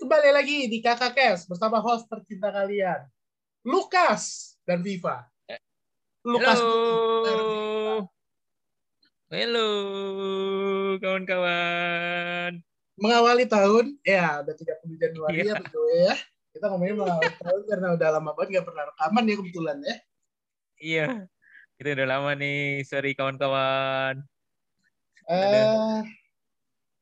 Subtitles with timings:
[0.00, 3.04] Kembali lagi di Kakak Kes bersama host tercinta kalian,
[3.68, 5.28] Lukas dan Viva.
[6.24, 8.08] Lukas Halo.
[9.28, 9.68] Halo,
[11.04, 12.64] kawan-kawan.
[12.96, 15.54] mengawali tahun, ya udah 30 Januari ya Iya.
[15.68, 16.16] betul ya.
[16.56, 19.96] Kita ngomongin mengawali tahun karena udah lama banget nggak pernah rekaman ya kebetulan ya.
[20.80, 21.04] Iya,
[21.76, 22.88] kita udah lama nih.
[22.88, 24.24] Sorry, kawan-kawan.
[25.28, 26.00] Eh,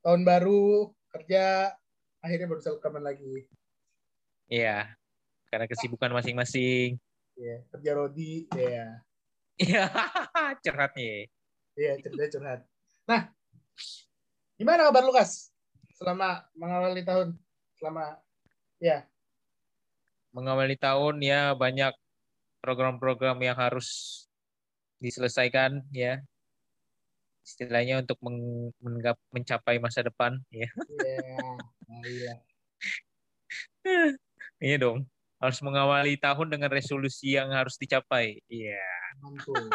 [0.03, 1.78] tahun baru kerja
[2.19, 3.47] akhirnya baru bisa rekaman lagi.
[4.49, 4.93] Iya,
[5.53, 6.97] karena kesibukan masing-masing.
[7.39, 8.99] Ya, kerja Rodi, ya.
[9.59, 9.85] Iya,
[10.65, 11.27] curhat nih.
[11.79, 12.59] Iya, cerita curhat.
[13.07, 13.31] Nah,
[14.59, 15.51] gimana kabar Lukas?
[15.95, 17.35] Selama mengawali tahun,
[17.75, 18.19] selama
[18.79, 19.03] ya
[20.29, 21.91] Mengawali tahun ya banyak
[22.61, 24.23] program-program yang harus
[25.01, 26.21] diselesaikan ya.
[27.49, 30.69] Istilahnya untuk meng- menggap- mencapai masa depan ya.
[30.85, 31.57] Iya,
[31.89, 32.33] nah, iya.
[34.61, 35.09] Iya dong.
[35.41, 38.43] Harus mengawali tahun dengan resolusi yang harus dicapai.
[38.45, 38.85] Iya,
[39.17, 39.73] Mantul.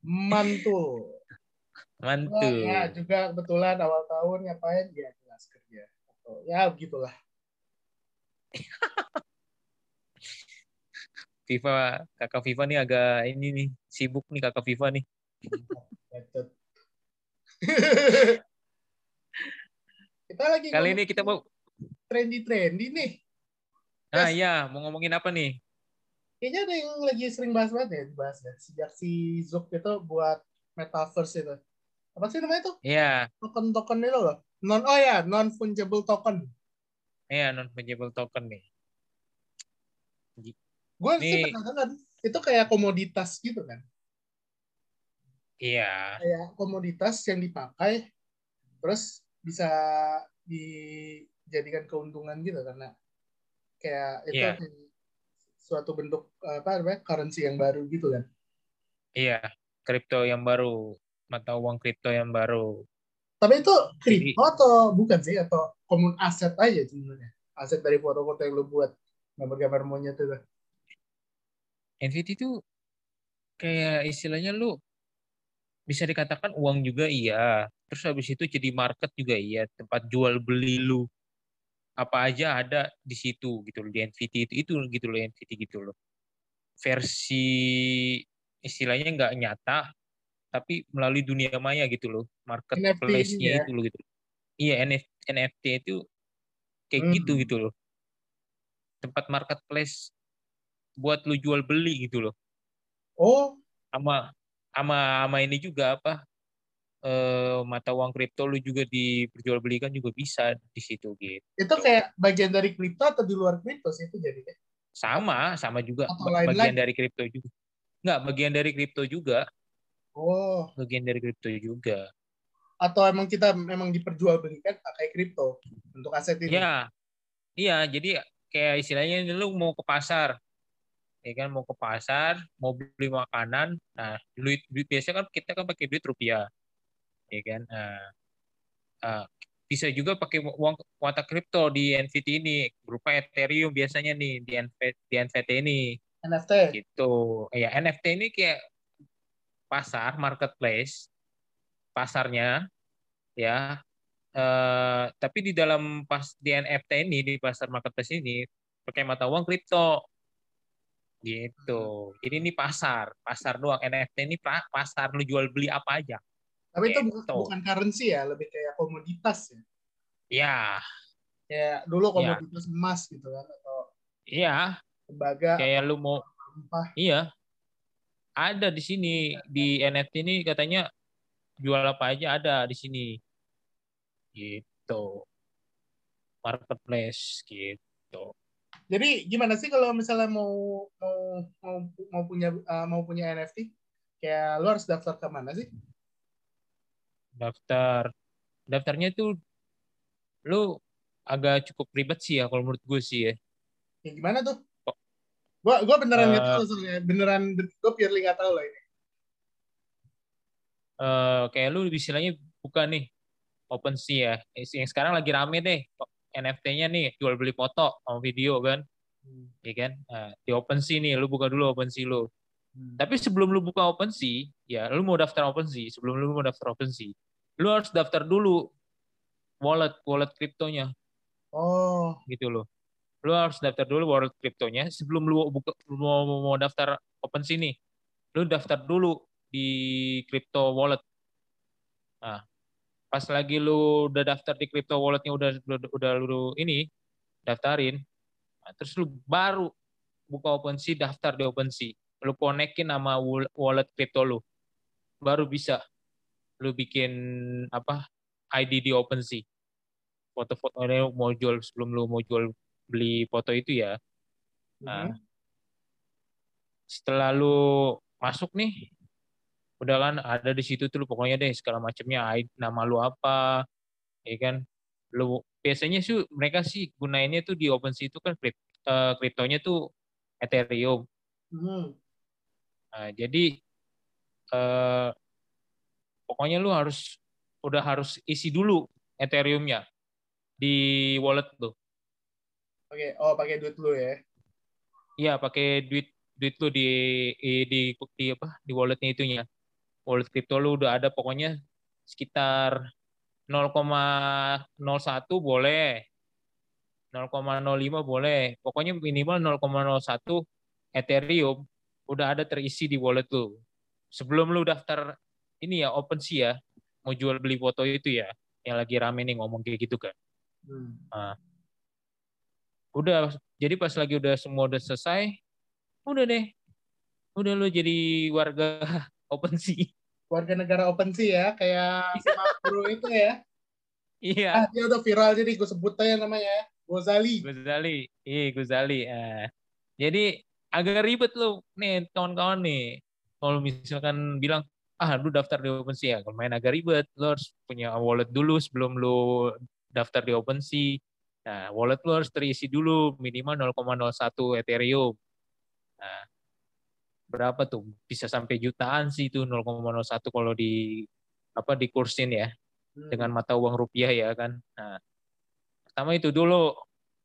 [0.00, 1.20] Mantul.
[2.00, 2.66] mantul.
[2.66, 4.86] Ya, juga kebetulan awal tahun ngapain?
[4.96, 5.84] Ya, jelas kerja.
[6.08, 7.12] Atau, ya, begitulah.
[11.46, 15.04] Viva, kakak Viva nih agak ini nih sibuk nih kakak Viva nih.
[16.08, 16.61] Bacot.
[20.26, 21.46] Kita lagi Kali ini kita mau,
[22.10, 23.10] trendy-trendy nih.
[24.12, 24.36] ah Yes.
[24.42, 25.56] ya mau ngomongin apa nih?
[26.42, 28.52] Kayaknya ada yang lagi sering bahas banget ya, dibahas ya.
[28.58, 30.42] Sejak si Zook itu buat
[30.74, 31.54] metaverse itu.
[32.18, 32.76] Apa sih namanya tuh?
[32.82, 34.36] Iya, Token-token itu loh.
[34.62, 36.46] Non, oh ya, non-fungible token.
[37.32, 38.62] iya non fungible token nih.
[41.00, 41.96] Gue sih penasaran.
[42.22, 43.80] Itu kayak komoditas gitu kan.
[45.62, 48.10] Iya, Kayak komoditas yang dipakai,
[48.82, 49.70] terus bisa
[50.42, 52.90] dijadikan keuntungan gitu karena
[53.78, 54.58] kayak itu kayak
[55.62, 58.26] suatu bentuk apa namanya currency yang baru gitu kan.
[59.14, 59.38] iya.
[59.82, 60.94] Kripto yang baru,
[61.26, 62.86] mata uang kripto yang baru.
[63.38, 67.34] Tapi itu kripto atau bukan sih atau komun aset aja sebenarnya.
[67.58, 68.94] Aset dari foto-foto yang lu buat
[69.34, 70.38] gambar-gambar monyet itu.
[71.98, 72.62] NFT itu
[73.58, 74.78] kayak istilahnya lu
[75.82, 77.66] bisa dikatakan uang juga iya.
[77.90, 81.04] Terus habis itu jadi market juga iya, tempat jual beli lu
[81.92, 85.78] apa aja ada di situ gitu loh di NFT itu itu gitu loh NFT gitu
[85.84, 85.96] loh.
[86.80, 87.46] Versi
[88.62, 89.92] istilahnya nggak nyata
[90.52, 92.24] tapi melalui dunia maya gitu loh.
[92.48, 93.62] Marketplace-nya ya.
[93.64, 93.98] itu loh gitu.
[94.60, 95.96] Iya NF- NFT itu
[96.88, 97.12] kayak Hmm.
[97.16, 97.72] gitu gitu loh.
[99.02, 100.14] Tempat marketplace
[100.96, 102.34] buat lu jual beli gitu loh
[103.16, 103.56] Oh,
[103.92, 104.32] sama
[104.72, 106.24] sama sama ini juga apa
[107.04, 111.46] eh, mata uang kripto lu juga diperjualbelikan juga bisa di situ gitu.
[111.58, 114.40] Itu kayak bagian dari kripto atau di luar kripto sih itu jadi
[114.92, 116.08] sama sama juga.
[116.08, 116.80] Atau lain bagian lagi?
[116.80, 117.48] dari kripto juga.
[118.02, 119.40] Nggak bagian dari kripto juga.
[120.12, 122.08] Oh, bagian dari kripto juga.
[122.76, 125.62] Atau emang kita memang diperjualbelikan pakai kripto
[125.94, 126.58] untuk aset ini?
[126.58, 126.88] ya.
[127.52, 130.40] Iya jadi kayak istilahnya lu mau ke pasar
[131.22, 135.64] ya kan mau ke pasar mau beli makanan nah duit duit biasa kan kita kan
[135.66, 136.50] pakai duit rupiah
[137.30, 137.62] ya kan
[139.02, 139.26] Nah, ah,
[139.66, 144.78] bisa juga pakai uang mata kripto di NFT ini berupa Ethereum biasanya nih di NV
[145.08, 145.80] di NFT ini.
[146.22, 146.52] NFT.
[146.76, 147.12] gitu.
[147.50, 148.60] Ya NFT ini kayak
[149.66, 151.08] pasar marketplace
[151.96, 152.68] pasarnya
[153.32, 153.80] ya
[154.36, 158.44] eh, tapi di dalam pas di NFT ini di pasar marketplace ini
[158.84, 160.04] pakai mata uang kripto
[161.22, 166.18] gitu ini nih pasar pasar doang NFT ini pasar lu jual beli apa aja
[166.72, 167.34] Tapi itu bukan, Gitu.
[167.36, 169.60] bukan currency ya, lebih kayak komoditas ya.
[170.32, 170.58] ya
[171.44, 172.14] Kayak dulu Ya.
[172.34, 173.78] komoditas emas gitu kan atau
[174.24, 176.24] iya tembaga kayak lu mau
[176.56, 176.86] rempah.
[176.96, 177.28] Iya.
[178.32, 180.88] Ada di sini di NFT ini katanya
[181.60, 183.20] jual apa aja ada di sini.
[184.32, 185.04] Gitu.
[186.40, 188.32] Marketplace gitu.
[188.92, 191.16] Jadi gimana sih kalau misalnya mau mau
[191.64, 191.76] mau,
[192.12, 193.72] mau punya uh, mau punya NFT?
[194.20, 195.72] Kayak lu harus daftar ke mana sih?
[197.32, 198.12] Daftar
[198.68, 199.40] daftarnya tuh
[200.44, 200.76] lu
[201.24, 203.34] agak cukup ribet sih ya kalau menurut gue sih ya.
[204.04, 204.60] Ya gimana tuh?
[204.84, 204.96] Oh.
[205.64, 206.50] Gua gua beneran nggak Eh.
[206.52, 206.96] tahu soalnya.
[207.00, 208.80] Beneran gua purely nggak tahu lah ini.
[211.00, 213.08] Eh kayak lu istilahnya buka nih
[213.72, 214.62] OpenSea ya.
[214.76, 215.80] Yang sekarang lagi rame deh
[216.32, 218.80] NFT-nya nih jual beli foto sama video kan.
[219.62, 219.92] ya kan?
[220.10, 222.26] Nah, di OpenSea nih, lu buka dulu OpenSea lu.
[222.72, 222.96] Hmm.
[222.98, 227.12] Tapi sebelum lu buka OpenSea, ya lu mau daftar OpenSea, sebelum lu mau daftar OpenSea,
[227.60, 228.66] lu harus daftar dulu
[229.62, 230.90] wallet wallet kriptonya.
[231.52, 232.66] Oh, gitu loh.
[233.22, 237.74] Lu harus daftar dulu wallet kriptonya sebelum lu buka mau, mau daftar OpenSea nih.
[238.34, 239.20] Lu daftar dulu
[239.52, 239.68] di
[240.26, 240.98] crypto wallet.
[242.24, 242.40] Nah,
[243.12, 246.88] pas lagi lu udah daftar di crypto walletnya udah udah, lu ini
[247.44, 248.00] daftarin,
[248.64, 249.68] nah, terus lu baru
[250.32, 251.92] buka OpenSea, daftar di OpenSea.
[252.24, 253.20] Lu konekin sama
[253.52, 254.40] wallet kripto lu.
[255.20, 255.84] Baru bisa
[256.56, 257.12] lu bikin
[257.68, 258.08] apa
[258.48, 259.44] ID di OpenSea.
[260.32, 262.48] Foto-fotonya mau jual sebelum lu mau jual
[262.88, 264.00] beli foto itu ya.
[264.80, 265.20] Nah, mhm.
[266.88, 268.88] setelah lu masuk nih,
[269.82, 273.66] udah kan ada di situ tuh pokoknya deh segala macamnya nama lu apa,
[274.22, 274.62] ya kan.
[275.10, 278.54] Lu biasanya sih mereka sih gunainnya tuh di OpenSea itu kan krip,
[278.86, 279.90] eh, kriptonya tuh
[280.38, 281.02] Ethereum.
[281.50, 281.98] Mhm.
[282.92, 283.58] Nah, jadi
[284.52, 285.10] eh,
[286.30, 287.18] pokoknya lu harus
[287.66, 288.86] udah harus isi dulu
[289.18, 289.86] Ethereum-nya
[290.58, 290.74] di
[291.18, 291.74] wallet tuh.
[292.92, 294.14] Oke, oh pakai duit lu ya.
[295.18, 296.88] Iya, pakai duit duit lu di
[297.40, 298.60] di di, di apa?
[298.62, 299.42] Di walletnya itunya.
[300.02, 301.58] Wallet kripto lu udah ada pokoknya
[302.02, 302.90] sekitar
[303.46, 304.66] 0,01
[305.38, 306.02] boleh.
[307.12, 308.56] 0,05 boleh.
[308.64, 310.42] Pokoknya minimal 0,01
[310.92, 311.64] Ethereum
[312.08, 313.56] udah ada terisi di wallet lu.
[314.12, 315.16] Sebelum lu daftar
[315.62, 316.52] ini ya OpenSea ya,
[317.06, 318.28] mau jual beli foto itu ya,
[318.66, 320.12] yang lagi rame nih ngomong kayak gitu kan.
[320.66, 320.98] Hmm.
[321.08, 321.34] Nah,
[322.92, 325.32] udah jadi pas lagi udah semua udah selesai,
[326.04, 326.44] udah deh.
[327.32, 328.82] Udah lu jadi warga
[329.32, 329.88] OpenSea.
[330.28, 333.32] Warga negara OpenSea ya, kayak si Makro itu ya.
[334.22, 334.50] Iya.
[334.54, 336.64] Ah, dia udah viral jadi gue sebut aja namanya ya.
[336.86, 337.42] Gozali.
[337.42, 338.06] Guzali.
[338.22, 339.00] Iya, Guzali.
[339.08, 339.50] Ah.
[339.98, 340.38] Jadi
[340.70, 343.02] agak ribet lu nih kawan-kawan nih.
[343.42, 344.62] Kalau misalkan bilang,
[345.02, 348.54] ah lu daftar di OpenSea, ya, kalau main agak ribet, lu harus punya wallet dulu
[348.62, 349.50] sebelum lu
[349.90, 351.02] daftar di OpenSea.
[351.42, 355.10] Nah, wallet lu harus terisi dulu minimal 0,01 Ethereum.
[355.98, 356.22] Nah,
[357.32, 357.88] berapa tuh?
[358.04, 361.02] Bisa sampai jutaan sih itu 0,01 kalau di
[361.56, 362.52] apa di kursin ya
[362.92, 363.08] Hmm.
[363.08, 364.60] dengan mata uang rupiah ya kan.
[364.76, 365.00] Nah,
[365.88, 366.76] pertama itu dulu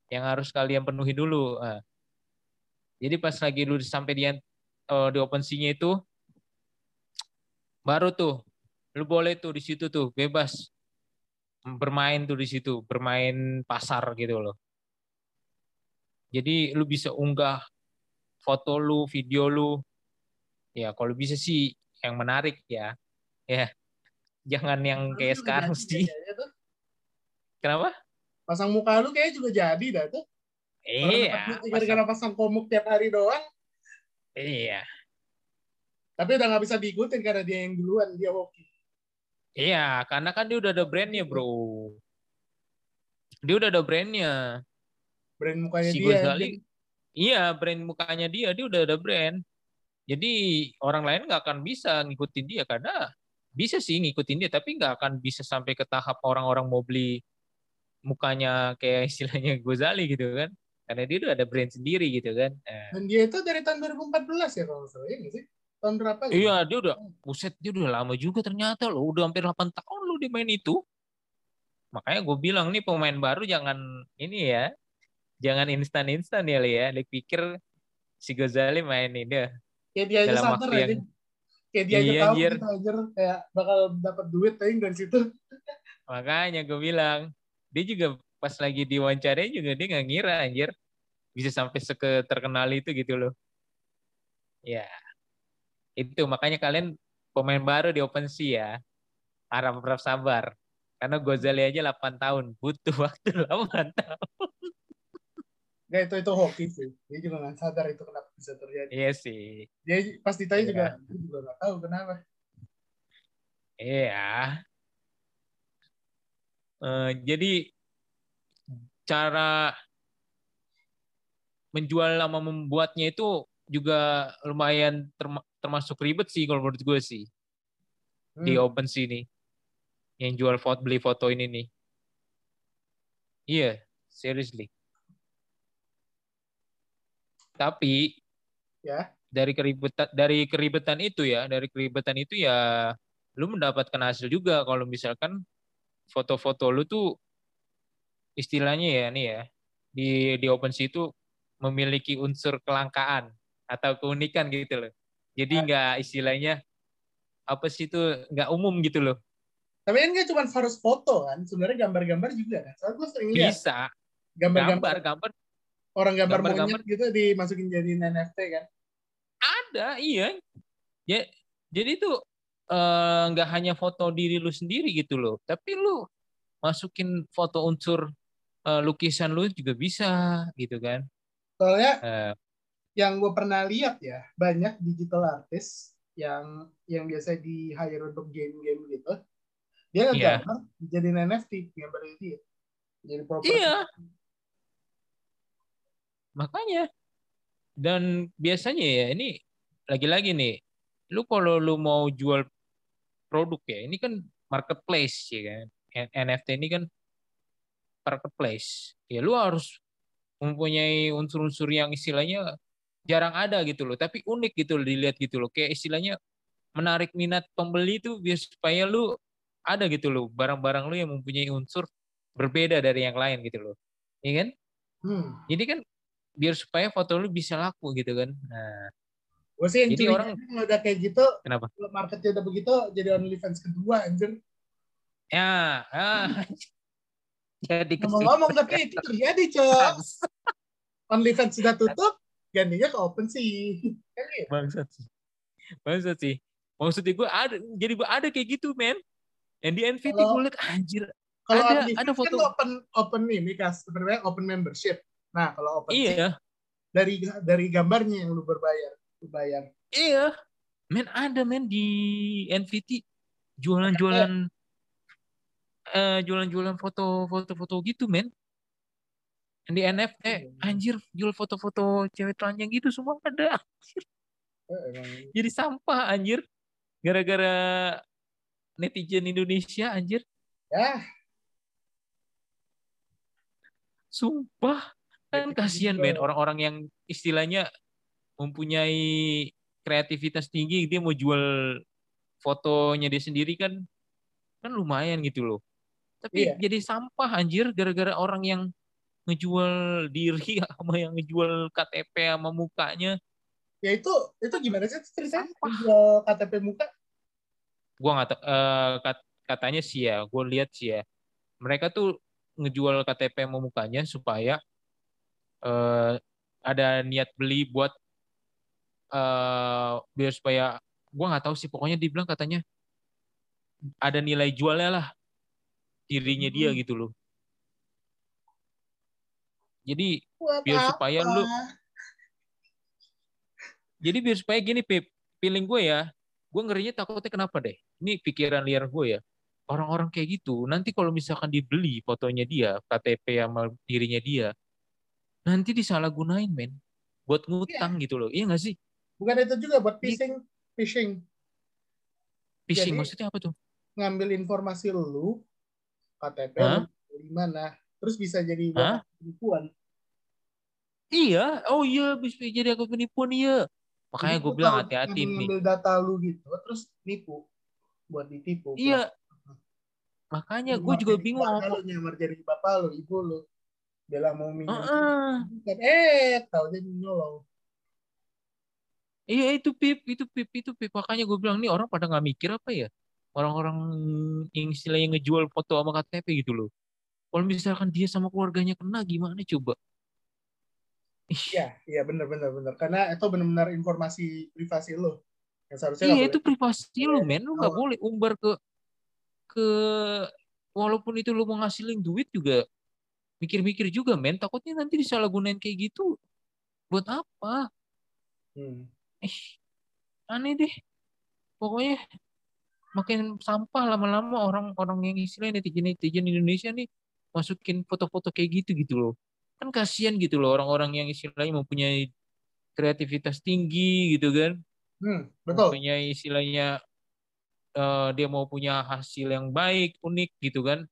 [0.08, 1.60] yang harus kalian penuhi dulu.
[1.60, 1.84] Nah,
[3.04, 6.00] jadi pas lagi lu sampai di uh, di OpenSea-nya itu
[7.84, 8.44] baru tuh
[8.96, 10.72] lu boleh tuh di situ tuh bebas
[11.68, 14.56] bermain tuh di situ, bermain pasar gitu loh.
[16.32, 17.60] Jadi lu bisa unggah
[18.40, 19.76] foto lu, video lu.
[20.78, 21.74] Ya, kalau bisa sih
[22.06, 22.94] yang menarik ya.
[23.50, 23.74] Ya.
[24.46, 26.06] Jangan yang kayak sekarang sih.
[27.58, 27.98] Kenapa?
[28.46, 30.24] Pasang muka lu kayaknya juga jadi dah tuh.
[30.88, 31.60] Iya.
[31.68, 33.42] gara-gara pasang komuk tiap hari doang.
[34.38, 34.86] Iya.
[36.14, 38.64] Tapi udah nggak bisa diikutin karena dia yang duluan, dia hoki.
[39.58, 41.90] Iya, karena kan dia udah ada brandnya, bro.
[43.42, 44.62] Dia udah ada brandnya.
[45.42, 46.06] Brand mukanya Si dia.
[46.06, 46.48] Gozali,
[47.18, 49.42] iya brand mukanya dia, dia udah ada brand.
[50.08, 50.34] Jadi
[50.80, 53.12] orang lain nggak akan bisa ngikutin dia karena
[53.52, 57.20] bisa sih ngikutin dia, tapi nggak akan bisa sampai ke tahap orang-orang mau beli
[58.06, 60.50] mukanya kayak istilahnya Gozali gitu kan.
[60.88, 62.56] Karena dia udah ada brand sendiri gitu kan.
[62.64, 65.44] Nah, Dan dia itu dari tahun 2014 ya kalau salah, nggak sih?
[65.78, 66.40] Tahun berapa gitu?
[66.40, 69.12] iya, dia udah, buset, dia udah lama juga ternyata loh.
[69.12, 70.80] Udah hampir 8 tahun loh dia main itu.
[71.92, 73.78] Makanya gue bilang nih pemain baru jangan
[74.16, 74.72] ini ya,
[75.44, 76.88] jangan instan-instan ya, Li, ya.
[76.96, 77.60] Li pikir
[78.16, 79.67] si Gozali main ini.
[79.98, 80.78] Kayak dia aja Dalam waktu aja.
[80.94, 81.08] yang-
[81.68, 82.52] Kayak dia aja Iya, tahu anjir.
[82.54, 85.20] gitu anjir kayak bakal dapat duit tapi dari situ.
[86.06, 87.20] Makanya gue bilang,
[87.68, 90.70] dia juga pas lagi diwawancara juga dia nggak ngira anjir
[91.34, 93.34] bisa sampai seke terkenal itu gitu loh.
[94.62, 94.86] Ya,
[95.94, 96.94] itu makanya kalian
[97.34, 98.70] pemain baru di OpenSea ya,
[99.50, 100.46] harap harap sabar.
[100.98, 104.37] Karena Gozali aja 8 tahun, butuh waktu 8 tahun.
[105.88, 106.90] Gak itu itu hoki sih.
[107.08, 108.92] Dia juga nggak sadar itu kenapa bisa terjadi.
[108.92, 110.70] Iya sih, Dia pas ditanya Iya.
[110.72, 112.14] juga, dia juga nggak tahu kenapa.
[113.80, 114.64] iya.
[116.78, 117.52] Eh, jadi
[119.08, 119.74] cara
[121.72, 127.24] menjual sama membuatnya itu juga lumayan terma- termasuk ribet sih kalau menurut gue sih
[128.38, 128.64] di Hmm.
[128.70, 129.24] OpenSea nih
[130.22, 131.66] yang jual foto beli foto ini nih
[133.50, 134.70] iya seriously
[137.58, 138.16] tapi
[138.86, 139.12] Ya.
[139.28, 142.94] dari keribetan dari keribetan itu ya dari keribetan itu ya
[143.36, 145.44] lu mendapatkan hasil juga kalau misalkan
[146.08, 147.20] foto-foto lu tuh
[148.38, 149.42] istilahnya ya nih ya
[149.92, 150.10] di
[150.40, 151.10] di OpenSea itu
[151.60, 153.34] memiliki unsur kelangkaan
[153.68, 154.92] atau keunikan gitu loh
[155.36, 155.64] jadi Ah.
[155.66, 156.54] nggak istilahnya
[157.44, 158.00] apa sih itu
[158.32, 159.18] nggak umum gitu loh
[159.88, 162.76] Tapi kan nggak cuma harus foto kan, sebenarnya gambar-gambar juga kan.
[162.76, 163.88] Soalnya gue sering lihat bisa
[164.36, 165.32] Gambar-gambar gambar gambar
[165.98, 166.80] orang gambar, gambar-gambar.
[166.80, 168.66] monyet gitu dimasukin jadi NFT kan.
[169.38, 170.38] ada iya.
[171.10, 171.26] Ya
[171.74, 172.12] jadi itu
[172.70, 175.42] eh, nggak hanya foto diri lu sendiri gitu loh.
[175.50, 176.06] Tapi lu
[176.62, 178.14] masukin foto unsur
[178.66, 181.02] eh, lukisan lu juga bisa gitu kan.
[181.58, 182.34] Soalnya Eh,
[182.98, 188.90] yang gue pernah lihat ya banyak digital artist yang yang biasa di hire untuk game-game
[188.90, 189.14] gitu
[189.94, 190.42] dia Iya.
[190.42, 192.38] ngegambar jadi NFT gambar dia.
[193.08, 193.86] Jadi properti iya
[196.38, 196.86] makanya.
[197.78, 199.38] Dan biasanya ya ini
[199.90, 200.62] lagi-lagi nih
[201.14, 202.44] lu kalau lu mau jual
[203.32, 205.66] produk ya ini kan marketplace ya kan.
[206.14, 206.84] NFT ini kan
[208.06, 208.94] marketplace.
[209.10, 209.82] Ya lu harus
[210.38, 212.56] mempunyai unsur-unsur yang istilahnya
[213.04, 213.98] jarang ada gitu loh.
[213.98, 215.50] Tapi unik gitu loh dilihat gitu loh.
[215.50, 216.14] Kayak istilahnya
[216.78, 219.18] menarik minat pembeli itu biar supaya lu
[219.66, 220.30] ada gitu loh.
[220.30, 221.90] Barang-barang lu yang mempunyai unsur
[222.38, 223.76] berbeda dari yang lain gitu loh.
[224.22, 224.50] Iya kan?
[225.06, 225.46] Hmm.
[225.46, 225.80] jadi kan
[226.38, 228.30] biar supaya foto lu bisa laku gitu kan.
[228.46, 228.94] Nah
[229.58, 231.66] gue sih yang Jadi orang- kalau udah kayak gitu kenapa?
[231.74, 234.38] kalau marketnya udah begitu jadi OnlyFans kedua anjir.
[235.34, 236.30] Ya ah.
[237.66, 239.94] jadi ngomong-ngomong tapi itu terjadi cok.
[241.10, 242.22] OnlyFans sudah tutup
[242.54, 243.82] gantinya ke OpenSea
[244.14, 244.50] kan gitu.
[244.54, 245.06] Bangsat sih.
[245.82, 246.36] Bangsat sih.
[246.78, 249.02] Maksudnya gue ada jadi gue ada kayak gitu men.
[249.66, 251.04] Yang di NVT gue liat anjir.
[251.48, 252.36] kalau Ada- ada foto.
[252.36, 255.00] kan open open ini kas sebenarnya open membership
[255.36, 256.30] nah kalau OpenSea iya.
[256.92, 259.64] dari dari gambarnya yang lu berbayar lu bayar.
[259.94, 260.34] Iya.
[260.88, 263.04] Men ada men di NVT
[263.60, 264.48] jualan-jualan
[265.88, 268.32] eh jualan-jualan foto foto-foto gitu men.
[269.68, 273.60] Di NFT anjir jual foto-foto cewek telanjang gitu semua ada.
[274.68, 275.08] Eh, emang.
[275.36, 276.40] Jadi sampah anjir.
[277.04, 277.56] Gara-gara
[278.80, 280.24] netizen Indonesia anjir.
[280.72, 281.04] Ya
[284.18, 284.97] sumpah
[285.28, 286.04] kan kasihan juga.
[286.08, 287.68] men orang-orang yang istilahnya
[288.40, 289.50] mempunyai
[289.84, 291.42] kreativitas tinggi dia mau jual
[292.40, 293.74] fotonya dia sendiri kan
[294.64, 295.60] kan lumayan gitu loh
[296.24, 296.56] tapi Iya.
[296.58, 298.62] jadi sampah anjir gara-gara orang yang
[299.28, 303.20] ngejual diri sama yang ngejual KTP sama mukanya
[303.84, 304.10] ya itu
[304.42, 305.72] itu gimana sih ceritanya Sampah.
[305.84, 306.86] jual KTP muka
[307.98, 308.30] gua nggak
[309.04, 311.02] kat- katanya sih ya gue lihat sih ya
[311.58, 312.20] mereka tuh
[312.60, 314.60] ngejual KTP sama mukanya supaya
[315.64, 316.14] eh,
[316.62, 317.94] ada niat beli buat
[319.08, 320.64] eh biar supaya
[321.16, 322.60] gua nggak tahu sih pokoknya dibilang katanya
[324.04, 325.08] ada nilai jualnya lah
[326.12, 326.78] dirinya dia Hmm.
[326.78, 327.12] gitu loh
[329.88, 330.88] jadi buat Biar apa?
[330.92, 331.48] supaya lu-
[333.98, 335.08] jadi biar supaya gini Pip
[335.40, 336.12] feeling gue ya
[336.52, 339.20] gue ngerinya takutnya kenapa deh ini pikiran liar gue ya
[339.72, 344.48] orang-orang kayak gitu nanti kalau misalkan dibeli fotonya dia KTP sama dirinya dia
[345.48, 346.76] nanti disalahgunain men.
[347.24, 348.28] Buat ngutang gitu loh.
[348.28, 348.76] Iya nggak sih?
[349.16, 350.44] Bukan itu juga buat phishing.
[350.76, 351.10] Phishing.
[352.68, 353.56] Phishing Jadi- maksudnya apa tuh?
[353.98, 355.42] ngambil informasi lu
[356.22, 356.86] KTP lu
[357.18, 359.74] di mana terus bisa jadi buat penipuan.
[361.10, 361.66] Iya.
[361.74, 363.66] Oh iya bisa jadi aku penipuan iya.
[364.14, 365.50] Makanya gue bilang hati-hati nih.
[365.50, 367.50] ngambil data lu gitu terus nipu.
[368.06, 368.78] Buat ditipu.
[368.78, 369.10] Iya.
[370.30, 371.42] Makanya gue juga bingung
[371.82, 373.40] nyamar jadi bapak lu ibu lu
[374.12, 375.48] bilang mau minjem Heeh.
[375.48, 377.36] Bukan, eh tahu dia nyolong
[379.32, 380.92] Iya itu pip, itu pip, itu pip.
[380.96, 382.88] Makanya gue bilang nih orang pada nggak mikir apa ya?
[383.36, 383.76] Orang-orang
[384.56, 386.68] yang istilahnya ngejual foto sama KTP gitu loh.
[387.32, 389.74] Kalau misalkan dia sama keluarganya kena gimana coba?
[391.52, 392.74] Iya, iya benar benar benar.
[392.82, 394.22] Karena itu benar-benar informasi
[394.56, 395.08] privasi lo.
[395.70, 396.44] Yang seharusnya iya itu boleh.
[396.46, 397.80] privasi lo men, lu nggak Oh.
[397.80, 398.52] boleh umbar ke
[399.52, 399.68] ke
[400.78, 402.66] walaupun itu lu mau ngasilin duit juga
[403.42, 404.38] mikir-mikir juga men.
[404.42, 406.18] Takutnya nanti disalahgunain kayak gitu.
[406.92, 407.70] Buat apa?
[408.56, 408.88] Hmm.
[409.22, 409.36] Eh,
[410.34, 410.74] aneh deh.
[411.62, 411.96] Pokoknya
[412.98, 416.88] makin sampah lama-lama orang-orang yang istilahnya netizen-netizen Indonesia nih
[417.36, 419.14] masukin foto-foto kayak gitu gitu loh.
[419.62, 422.10] Kan kasihan gitu loh orang-orang yang istilahnya mempunyai
[422.78, 424.52] kreativitas tinggi gitu kan.
[425.02, 425.78] Hmm, betul.
[425.78, 426.82] Mempunyai istilahnya
[427.78, 430.88] eh, dia mau punya hasil yang baik, unik gitu kan.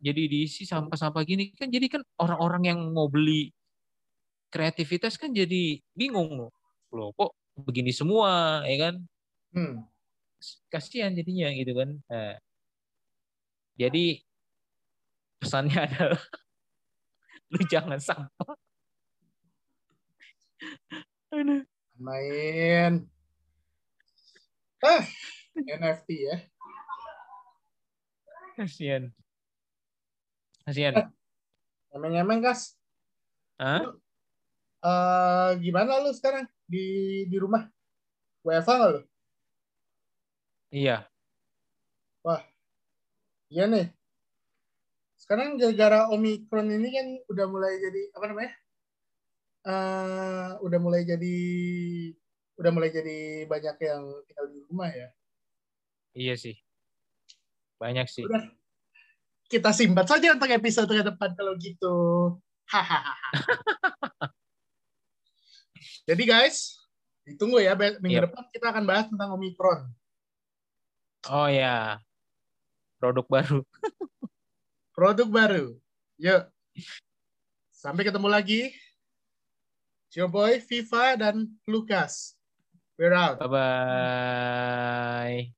[0.00, 3.52] Jadi diisi sampah-sampah gini kan jadi kan orang-orang yang mau beli
[4.48, 6.48] kreativitas kan jadi bingung
[6.90, 7.10] loh.
[7.14, 7.30] Kok
[7.60, 8.94] begini semua ya kan?
[9.50, 9.84] Hmm.
[10.72, 12.00] kasihan jadinya gitu kan.
[12.08, 12.40] Nah,
[13.76, 14.24] jadi
[15.36, 16.22] pesannya adalah
[17.52, 18.56] lu jangan sampah.
[22.00, 23.04] Main.
[24.80, 25.04] Ah,
[25.52, 26.36] NFT ya.
[28.56, 29.12] kasihan.
[30.70, 31.10] Kasihan.
[31.90, 32.78] Emeng-emeng, Kas.
[33.58, 33.90] Hah?
[34.86, 37.66] Eh, gimana lu sekarang di di rumah?
[38.46, 39.02] WFA nggak lu?
[40.70, 41.10] Iya.
[43.50, 43.90] Iya nih.
[45.18, 48.52] Sekarang gara-gara Omikron ini kan udah mulai jadi apa namanya?
[49.66, 51.36] Eh, udah mulai jadi
[52.62, 55.10] udah mulai jadi banyak yang tinggal di rumah ya.
[56.14, 56.54] Iya sih.
[57.82, 58.22] Banyak sih.
[58.22, 58.54] Udah.
[59.50, 61.96] Kita simpan saja untuk episode ke depan kalau gitu.
[62.70, 63.18] Hahaha.
[66.08, 66.78] Jadi guys,
[67.26, 68.24] ditunggu ya minggu Yep.
[68.30, 69.90] depan kita akan bahas tentang Omikron.
[71.26, 71.98] Oh ya.
[73.02, 73.66] Produk baru.
[74.96, 75.64] Produk baru.
[76.22, 76.46] Yuk.
[77.74, 78.70] Sampai ketemu lagi.
[80.06, 82.38] It's your boy Viva dan Lukas.
[82.98, 83.42] We're out.
[83.42, 85.50] Bye bye.